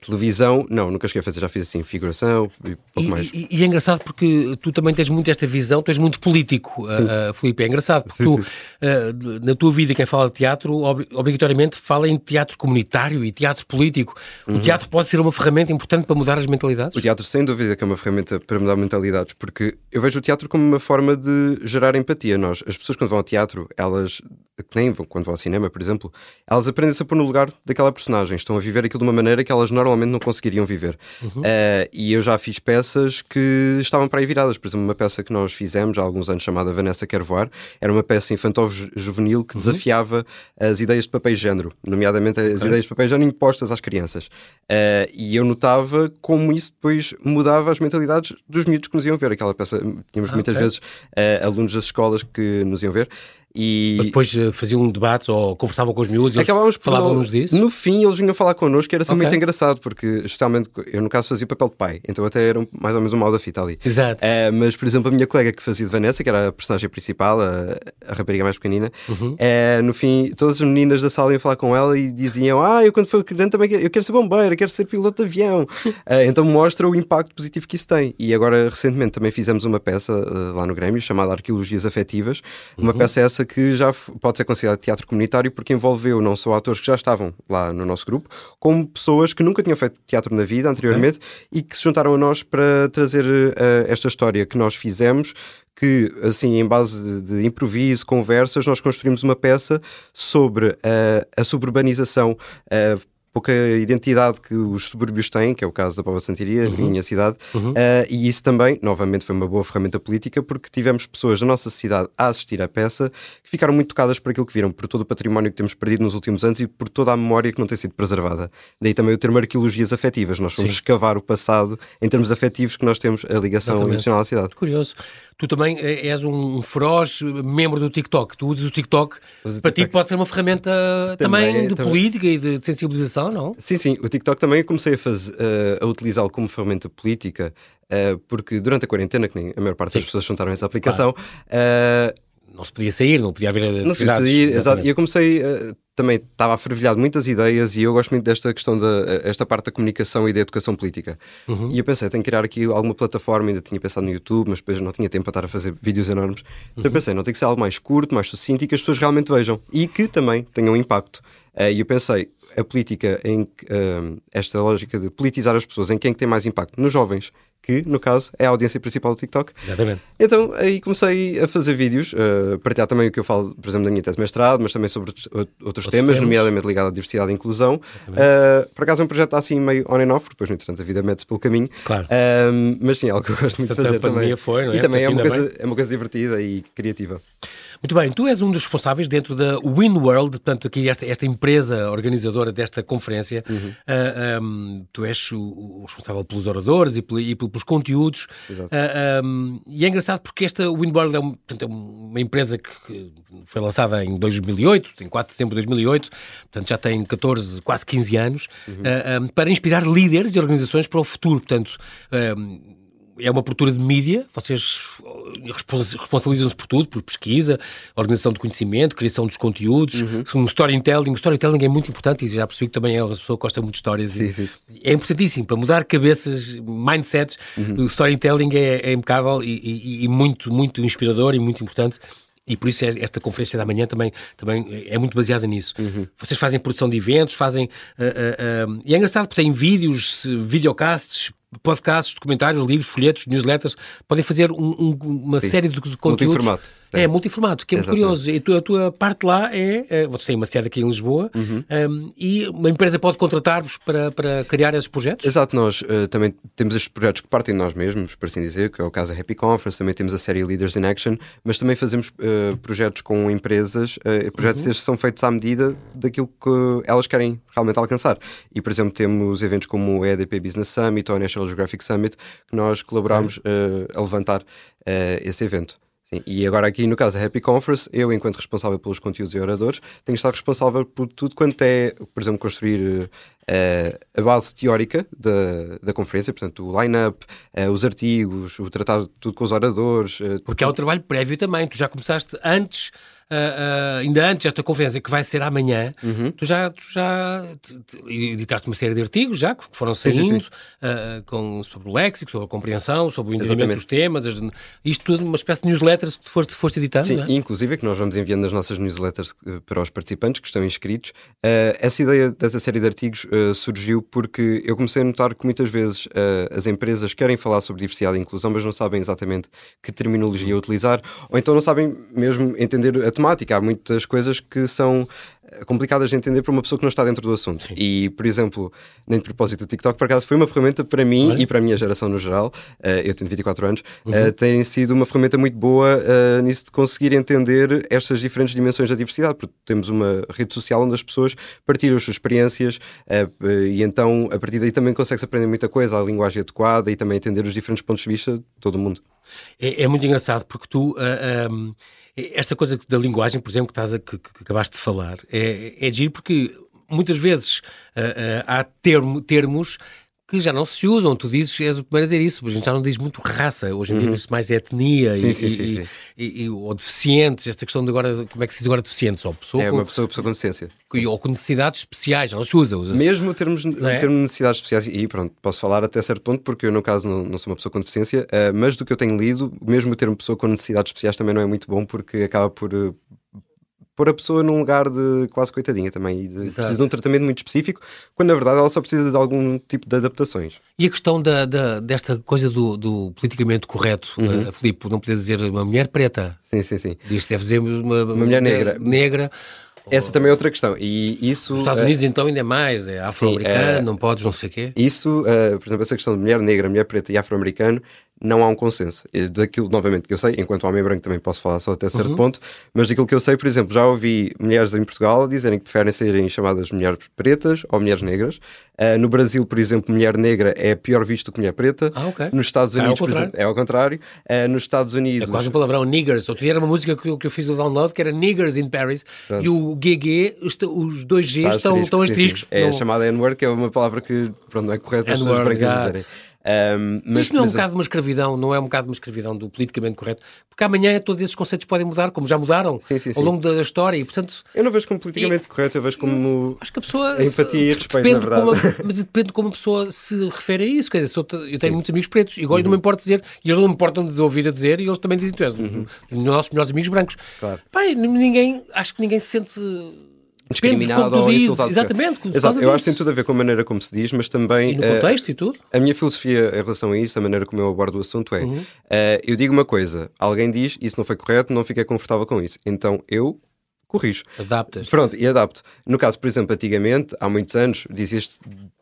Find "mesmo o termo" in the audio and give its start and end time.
379.62-380.14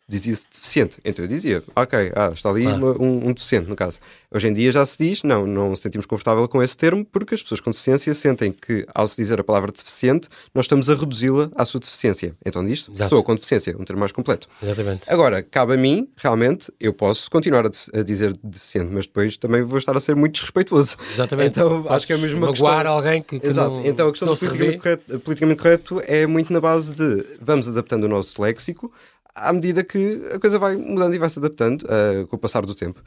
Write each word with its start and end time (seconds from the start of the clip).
dizia-se 0.09 0.47
deficiente. 0.53 0.99
Então 1.05 1.25
eu 1.25 1.29
dizia, 1.29 1.63
ok, 1.75 2.13
ah, 2.15 2.31
está 2.33 2.49
ali 2.49 2.67
um, 2.67 3.29
um, 3.29 3.33
deficiente, 3.33 3.69
no 3.69 3.75
caso. 3.75 3.99
Hoje 4.33 4.49
em 4.49 4.53
dia 4.53 4.71
já 4.71 4.87
se 4.87 4.99
diz, 4.99 5.23
não, 5.23 5.47
não 5.47 5.71
nos 5.71 5.81
sentimos 5.81 6.07
confortável 6.07 6.47
com 6.49 6.63
esse 6.63 6.77
termo, 6.77 7.05
porque 7.05 7.35
as 7.35 7.43
pessoas 7.43 7.61
com 7.61 7.71
deficiência 7.71 8.15
sentem 8.15 8.53
que, 8.53 8.87
ao 8.95 9.09
se 9.09 9.17
dizer 9.17 9.41
a 9.41 9.45
palavra 9.45 9.73
deficiente, 9.73 10.29
nós 10.55 10.67
estamos 10.67 10.89
a 10.89 10.95
reduzi-la 10.95 11.51
à 11.57 11.65
sua 11.65 11.81
deficiência. 11.81 12.37
Então 12.45 12.65
diz 12.65 12.89
pessoa 12.89 13.23
com 13.23 13.35
deficiência, 13.35 13.77
um 13.79 13.85
termo 13.85 14.01
mais 14.01 14.13
completo. 14.13 14.49
Exatamente. 14.63 15.03
Agora, 15.09 15.43
cabe 15.43 15.75
a 15.75 15.77
mim, 15.77 16.09
realmente, 16.17 16.73
eu 16.79 16.93
posso 16.93 17.29
continuar 17.31 17.67
a, 17.67 17.71
a 17.99 18.03
dizer 18.03 18.37
deficiente, 18.45 18.95
mas 18.95 19.07
depois 19.07 19.37
também 19.37 19.63
vou 19.63 19.79
estar 19.79 19.97
a 19.97 20.01
ser 20.01 20.15
muito 20.15 20.35
desrespeitoso. 20.35 20.97
Exatamente. 21.15 21.49
Então 21.49 21.83
Podes 21.83 21.97
acho 21.97 22.07
que 22.07 22.13
é 22.13 22.17
mesmo 22.17 22.39
uma 22.39 22.49
questão... 22.49 22.87
alguém 22.87 23.23
que, 23.23 23.41
que 23.41 23.47
Exato. 23.47 23.77
Não, 23.77 23.87
então 23.87 24.09
a 24.09 24.11
questão 24.11 24.29
do 24.29 24.37
politicamente 24.37 24.79
correto, 24.79 25.21
politicamente 25.21 25.63
correto 25.63 26.03
é 26.07 26.27
muito 26.27 26.53
na 26.53 26.61
base 26.61 26.95
de 26.95 27.27
vamos 27.41 27.69
adaptando 27.69 28.05
o 28.05 28.09
nosso 28.09 28.41
léxico, 28.41 28.93
à 29.37 29.53
medida 29.53 29.85
que 29.85 30.23
a 30.33 30.39
coisa 30.39 30.59
vai 30.59 30.77
mudando 30.77 31.15
e 31.15 31.19
vai 31.19 31.29
se 31.29 31.39
adaptando 31.39 31.83
uh, 31.83 32.27
com 32.27 32.37
o 32.37 32.39
passar 32.39 32.65
do 32.65 32.75
tempo. 32.75 33.03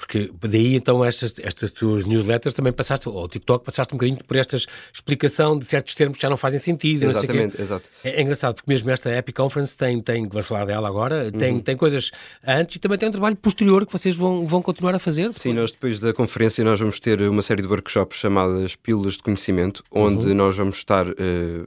Porque 0.00 0.32
daí 0.40 0.76
então 0.76 1.04
estas, 1.04 1.34
estas 1.42 1.70
tuas 1.70 2.06
newsletters 2.06 2.54
também 2.54 2.72
passaste, 2.72 3.06
ou 3.06 3.22
o 3.22 3.28
TikTok, 3.28 3.62
passaste 3.62 3.92
um 3.92 3.98
bocadinho 3.98 4.18
por 4.24 4.34
esta 4.34 4.56
explicação 4.56 5.58
de 5.58 5.66
certos 5.66 5.94
termos 5.94 6.16
que 6.16 6.22
já 6.22 6.30
não 6.30 6.38
fazem 6.38 6.58
sentido. 6.58 7.04
Exatamente, 7.04 7.60
exato. 7.60 7.90
É, 8.02 8.18
é, 8.18 8.22
engraçado, 8.22 8.54
porque 8.54 8.70
mesmo 8.70 8.90
esta 8.90 9.14
Epic 9.14 9.36
Conference 9.36 9.76
tem, 9.76 10.00
tem 10.00 10.26
vamos 10.26 10.46
falar 10.46 10.64
dela 10.64 10.88
agora, 10.88 11.30
tem, 11.30 11.52
uhum. 11.52 11.60
tem 11.60 11.76
coisas 11.76 12.10
antes 12.46 12.76
e 12.76 12.78
também 12.78 12.96
tem 12.96 13.10
um 13.10 13.12
trabalho 13.12 13.36
posterior 13.36 13.84
que 13.84 13.92
vocês 13.92 14.16
vão, 14.16 14.46
vão 14.46 14.62
continuar 14.62 14.94
a 14.94 14.98
fazer. 14.98 15.34
Sim, 15.34 15.52
nós 15.52 15.70
depois 15.70 16.00
da 16.00 16.14
conferência 16.14 16.64
nós 16.64 16.80
vamos 16.80 16.98
ter 16.98 17.20
uma 17.20 17.42
série 17.42 17.60
de 17.60 17.68
workshops 17.68 18.18
chamadas 18.18 18.74
Pílulas 18.76 19.18
de 19.18 19.22
Conhecimento, 19.22 19.84
onde 19.90 20.28
uhum. 20.28 20.34
nós 20.34 20.56
vamos 20.56 20.78
estar 20.78 21.06
uh, 21.06 21.14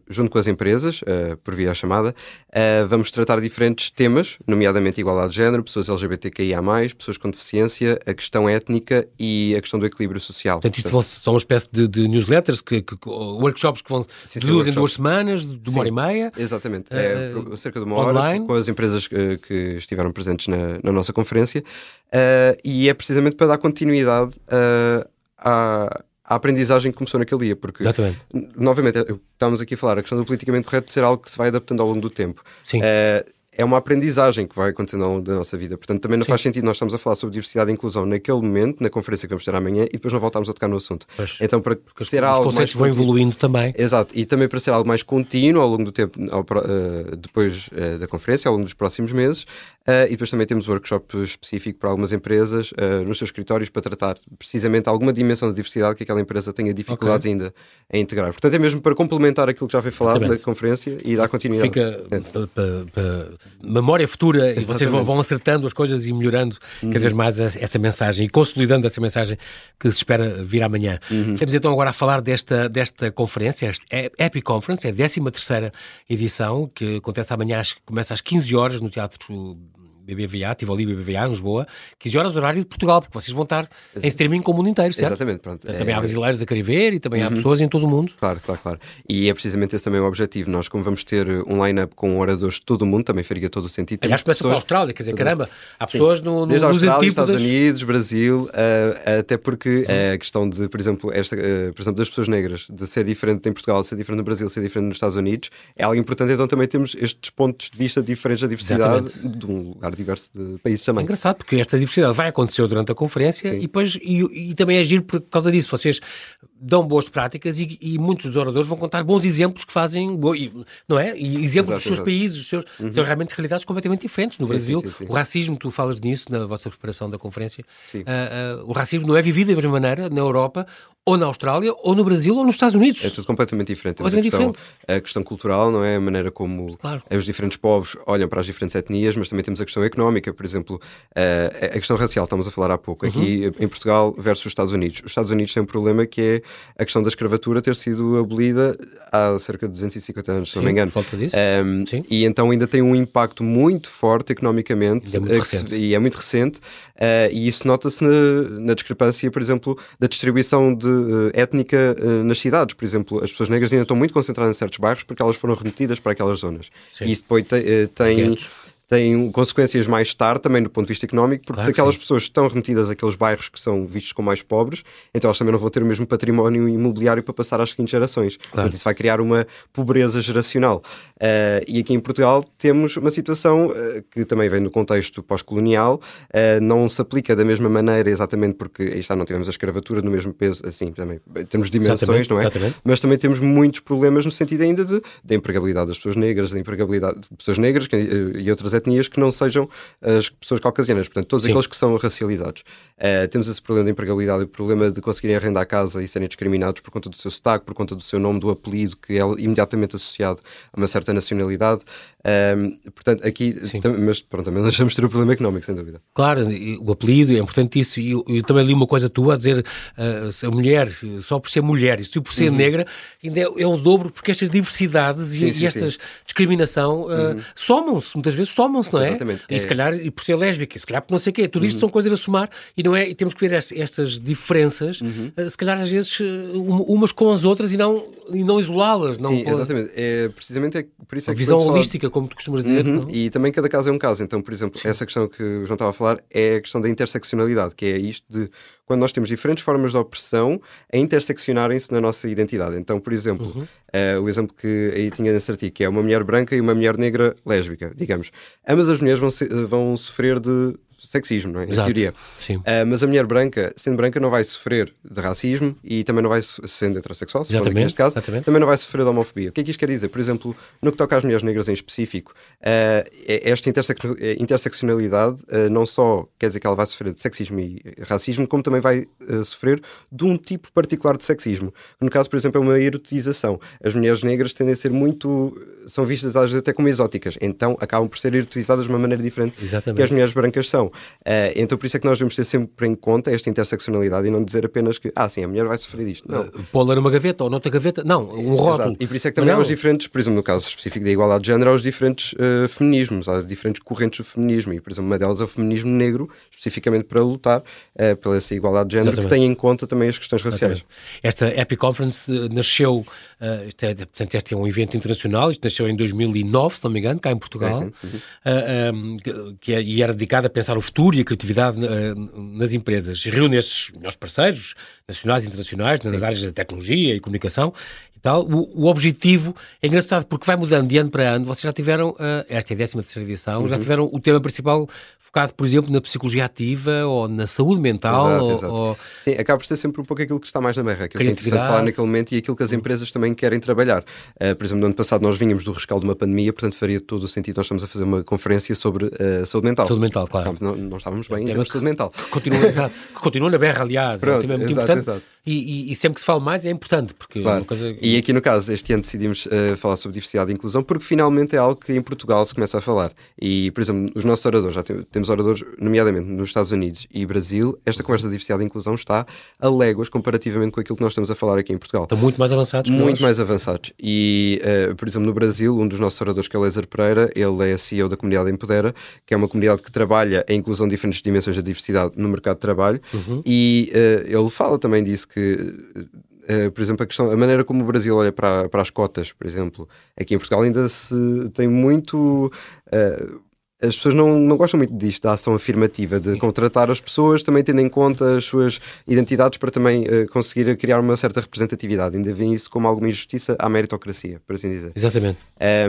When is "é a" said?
74.88-74.94, 135.84-136.00, 146.22-146.86, 241.30-241.36, 246.32-246.62, 332.74-332.78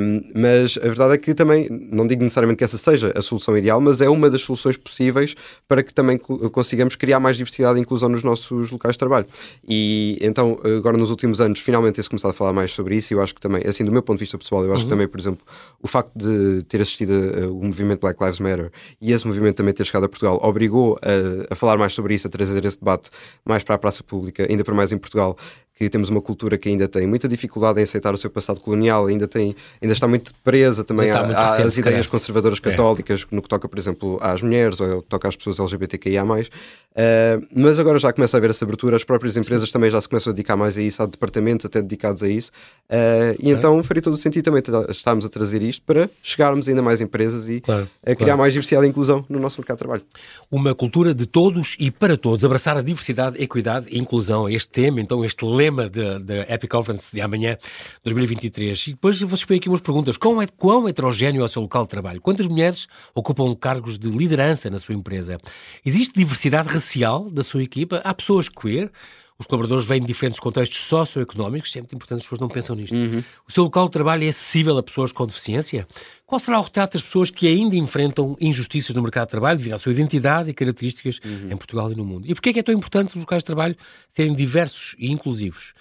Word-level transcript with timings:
Um, 0.00 0.22
mas 0.34 0.76
a 0.76 0.86
verdade 0.86 1.14
é 1.14 1.18
que 1.18 1.34
também, 1.34 1.68
não 1.70 2.04
digo 2.04 2.22
necessariamente 2.22 2.58
que 2.58 2.64
essa 2.64 2.76
seja 2.76 3.12
a 3.14 3.22
solução 3.22 3.56
ideal, 3.56 3.80
mas 3.80 4.00
é 4.00 4.08
uma 4.08 4.28
das 4.28 4.42
soluções 4.42 4.76
possíveis 4.76 5.36
para 5.68 5.82
que 5.82 5.94
também 5.94 6.18
consigamos 6.18 6.96
criar 6.96 7.20
mais 7.20 7.36
diversidade 7.36 7.78
e 7.78 7.82
inclusão 7.82 8.08
nos 8.08 8.24
nossos 8.24 8.72
locais 8.72 8.94
de 8.94 8.98
trabalho. 8.98 9.26
E 9.66 10.18
então, 10.20 10.58
agora 10.64 10.96
nos 10.96 11.10
últimos 11.10 11.40
anos, 11.40 11.60
finalmente 11.60 11.94
tem-se 11.94 12.10
começado 12.10 12.32
a 12.32 12.34
falar 12.34 12.52
mais 12.52 12.72
sobre 12.72 12.96
isso 12.96 13.12
e 13.12 13.14
eu 13.14 13.22
acho 13.22 13.34
que 13.34 13.40
também, 13.40 13.62
assim, 13.64 13.84
do 13.84 13.92
meu 13.92 14.02
ponto 14.02 14.18
de 14.18 14.24
vista 14.24 14.36
pessoal, 14.36 14.64
eu 14.64 14.72
acho 14.72 14.82
uhum. 14.82 14.88
que 14.88 14.90
também, 14.90 15.06
por 15.06 15.20
exemplo, 15.20 15.46
o 15.80 15.86
facto 15.86 16.10
de 16.16 16.64
ter 16.64 16.80
assistido 16.80 17.12
o 17.50 17.64
movimento 17.64 17.83
movimento 17.84 18.00
Black 18.00 18.22
Lives 18.22 18.40
Matter 18.40 18.70
e 19.00 19.12
esse 19.12 19.26
movimento 19.26 19.56
também 19.56 19.72
ter 19.72 19.84
chegado 19.84 20.04
a 20.04 20.08
Portugal 20.08 20.38
obrigou 20.42 20.98
a, 21.02 21.52
a 21.52 21.56
falar 21.56 21.76
mais 21.76 21.92
sobre 21.92 22.14
isso, 22.14 22.26
a 22.26 22.30
trazer 22.30 22.64
esse 22.64 22.78
debate 22.78 23.10
mais 23.44 23.62
para 23.62 23.74
a 23.74 23.78
praça 23.78 24.02
pública, 24.02 24.46
ainda 24.48 24.64
por 24.64 24.74
mais 24.74 24.92
em 24.92 24.98
Portugal, 24.98 25.36
que 25.74 25.88
temos 25.90 26.08
uma 26.08 26.20
cultura 26.20 26.56
que 26.56 26.68
ainda 26.68 26.86
tem 26.86 27.06
muita 27.06 27.26
dificuldade 27.26 27.80
em 27.80 27.82
aceitar 27.82 28.14
o 28.14 28.16
seu 28.16 28.30
passado 28.30 28.60
colonial, 28.60 29.06
ainda, 29.06 29.26
tem, 29.26 29.56
ainda 29.82 29.92
está 29.92 30.06
muito 30.06 30.32
presa 30.42 30.84
também 30.84 31.10
às 31.10 31.76
ideias 31.76 32.06
conservadoras 32.06 32.58
é. 32.58 32.70
católicas, 32.70 33.26
é. 33.30 33.34
no 33.34 33.42
que 33.42 33.48
toca, 33.48 33.68
por 33.68 33.78
exemplo, 33.78 34.18
às 34.20 34.40
mulheres 34.40 34.80
ou 34.80 35.02
toca 35.02 35.28
às 35.28 35.34
pessoas 35.34 35.58
LGBTQIA. 35.58 36.24
Uh, 36.24 37.44
mas 37.52 37.80
agora 37.80 37.98
já 37.98 38.12
começa 38.12 38.36
a 38.36 38.38
haver 38.38 38.50
essa 38.50 38.64
abertura, 38.64 38.94
as 38.94 39.02
próprias 39.02 39.36
empresas 39.36 39.68
também 39.72 39.90
já 39.90 40.00
se 40.00 40.08
começam 40.08 40.30
a 40.30 40.34
dedicar 40.34 40.56
mais 40.56 40.78
a 40.78 40.82
isso, 40.82 41.02
há 41.02 41.06
departamentos 41.06 41.66
até 41.66 41.82
dedicados 41.82 42.22
a 42.22 42.28
isso, 42.28 42.52
uh, 42.88 43.36
e 43.40 43.50
é. 43.50 43.52
então 43.52 43.82
faria 43.82 44.00
todo 44.00 44.14
o 44.14 44.16
sentido 44.16 44.44
também 44.44 44.62
estarmos 44.88 45.24
a 45.26 45.28
trazer 45.28 45.60
isto 45.60 45.82
para 45.84 46.08
chegarmos 46.22 46.68
ainda 46.68 46.82
mais 46.82 47.00
empresas 47.00 47.48
e 47.48 47.60
claro, 47.60 47.88
a 48.00 48.14
criar 48.14 48.16
claro. 48.16 48.38
mais 48.38 48.52
diversidade 48.52 48.86
e 48.86 48.90
inclusão 48.90 49.24
no 49.28 49.40
nosso 49.40 49.58
mercado 49.60 49.76
de 49.76 49.80
trabalho. 49.80 50.02
Uma 50.48 50.72
cultura 50.72 51.12
de 51.12 51.26
todos 51.26 51.74
e 51.80 51.90
para 51.90 52.16
todos, 52.16 52.44
abraçar 52.44 52.76
a 52.76 52.82
diversidade, 52.82 53.42
equidade 53.42 53.86
e 53.90 53.98
inclusão, 53.98 54.48
este 54.48 54.68
tema, 54.68 55.00
então 55.00 55.24
este 55.24 55.44
lema 55.44 55.63
da 55.70 56.54
Epic 56.54 56.70
Conference 56.70 57.10
de 57.12 57.20
amanhã, 57.20 57.56
2023. 58.02 58.88
E 58.88 58.90
depois 58.90 59.20
vou 59.20 59.34
expor 59.34 59.56
aqui 59.56 59.68
umas 59.68 59.80
perguntas. 59.80 60.16
Quão, 60.16 60.40
é, 60.40 60.46
quão 60.46 60.88
heterogéneo 60.88 61.42
é 61.42 61.44
o 61.44 61.48
seu 61.48 61.62
local 61.62 61.84
de 61.84 61.90
trabalho? 61.90 62.20
Quantas 62.20 62.48
mulheres 62.48 62.86
ocupam 63.14 63.54
cargos 63.54 63.98
de 63.98 64.08
liderança 64.08 64.70
na 64.70 64.78
sua 64.78 64.94
empresa? 64.94 65.38
Existe 65.84 66.14
diversidade 66.16 66.68
racial 66.68 67.30
da 67.30 67.42
sua 67.42 67.62
equipa? 67.62 68.00
Há 68.04 68.14
pessoas 68.14 68.48
queer? 68.48 68.90
Os 69.36 69.46
colaboradores 69.46 69.84
vêm 69.84 70.00
de 70.00 70.06
diferentes 70.06 70.38
contextos 70.38 70.84
socioeconómicos, 70.84 71.72
sempre 71.72 71.92
é 71.92 71.96
importante, 71.96 72.18
as 72.18 72.24
pessoas 72.24 72.40
não 72.40 72.48
pensam 72.48 72.76
nisto. 72.76 72.94
Uhum. 72.94 73.22
O 73.48 73.52
seu 73.52 73.64
local 73.64 73.86
de 73.86 73.90
trabalho 73.90 74.24
é 74.24 74.28
acessível 74.28 74.78
a 74.78 74.82
pessoas 74.82 75.10
com 75.10 75.26
deficiência? 75.26 75.88
Qual 76.26 76.38
será 76.38 76.58
o 76.58 76.62
retrato 76.62 76.94
das 76.94 77.02
pessoas 77.02 77.30
que 77.30 77.46
ainda 77.46 77.76
enfrentam 77.76 78.36
injustiças 78.40 78.94
no 78.94 79.02
mercado 79.02 79.26
de 79.26 79.30
trabalho 79.32 79.58
devido 79.58 79.74
à 79.74 79.78
sua 79.78 79.92
identidade 79.92 80.50
e 80.50 80.54
características 80.54 81.20
uhum. 81.24 81.52
em 81.52 81.56
Portugal 81.56 81.92
e 81.92 81.94
no 81.94 82.04
mundo? 82.04 82.26
E 82.26 82.34
porquê 82.34 82.48
é 82.48 82.52
que 82.54 82.60
é 82.60 82.62
tão 82.62 82.74
importante 82.74 83.10
os 83.10 83.20
locais 83.20 83.42
de 83.42 83.46
trabalho 83.46 83.76
serem 84.08 84.34
diversos 84.34 84.94
e 84.98 85.12
inclusivos? 85.12 85.74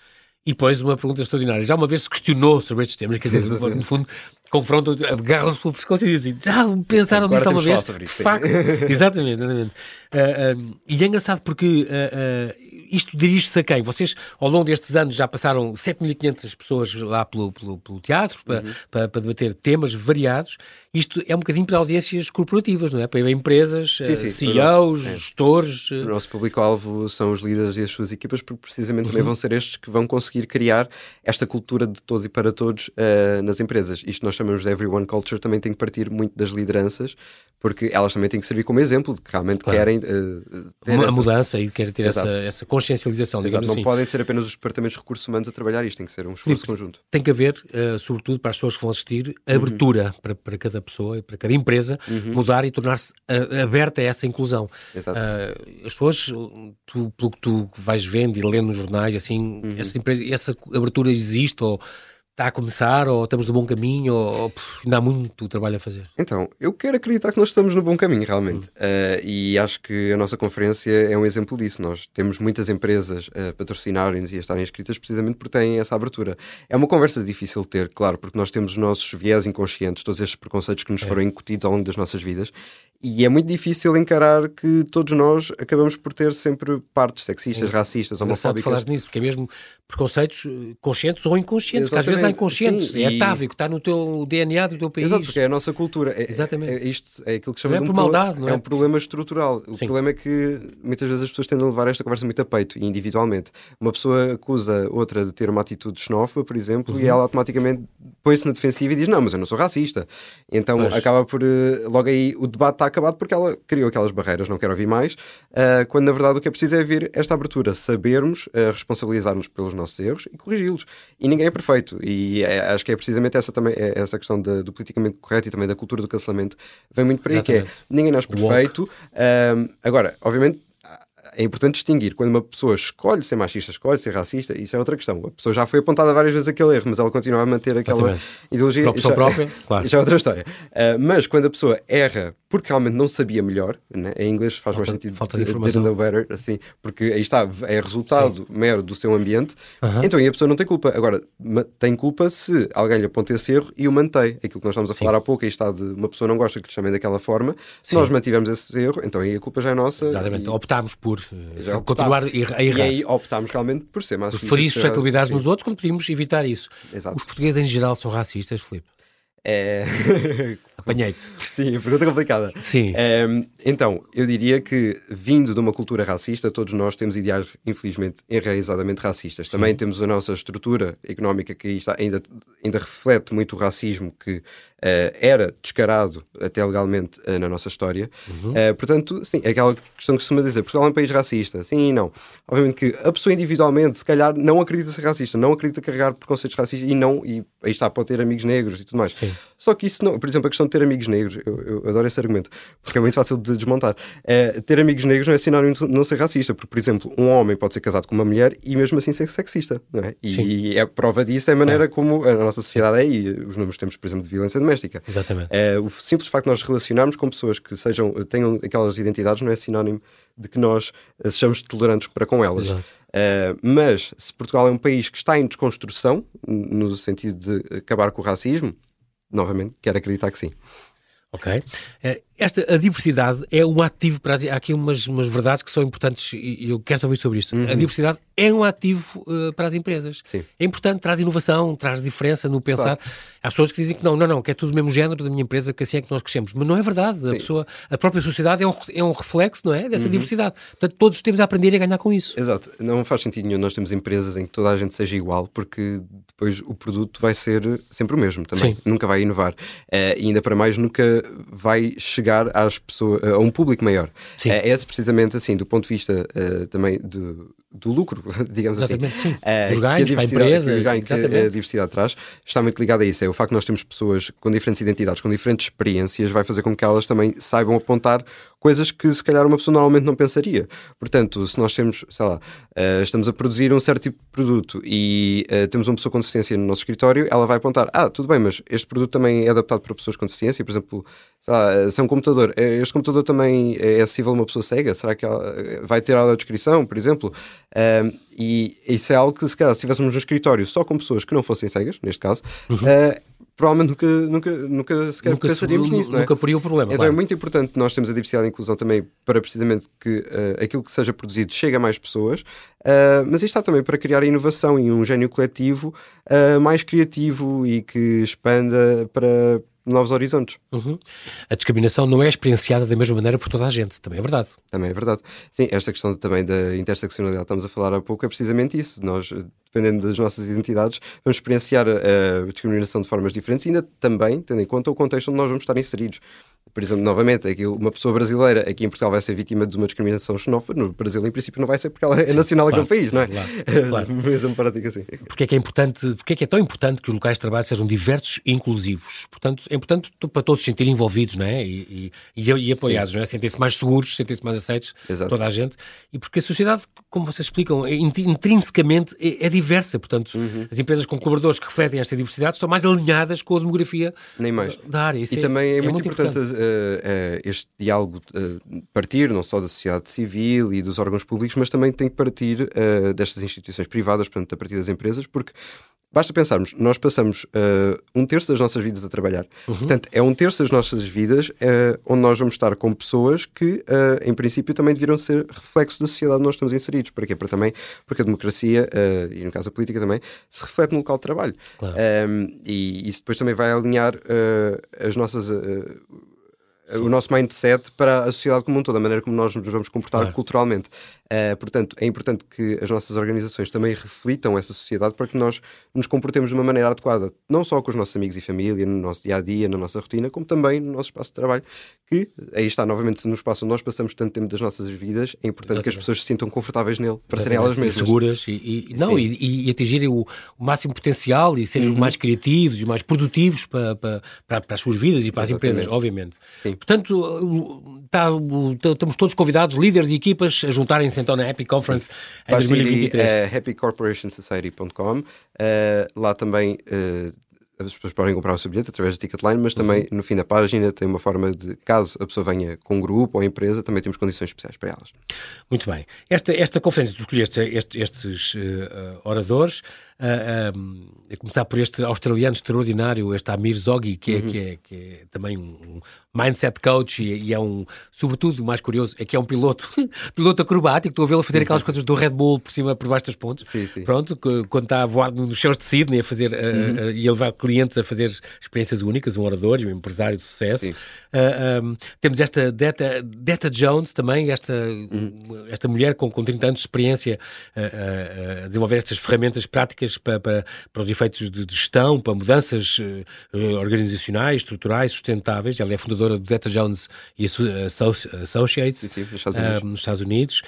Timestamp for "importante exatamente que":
415.47-415.89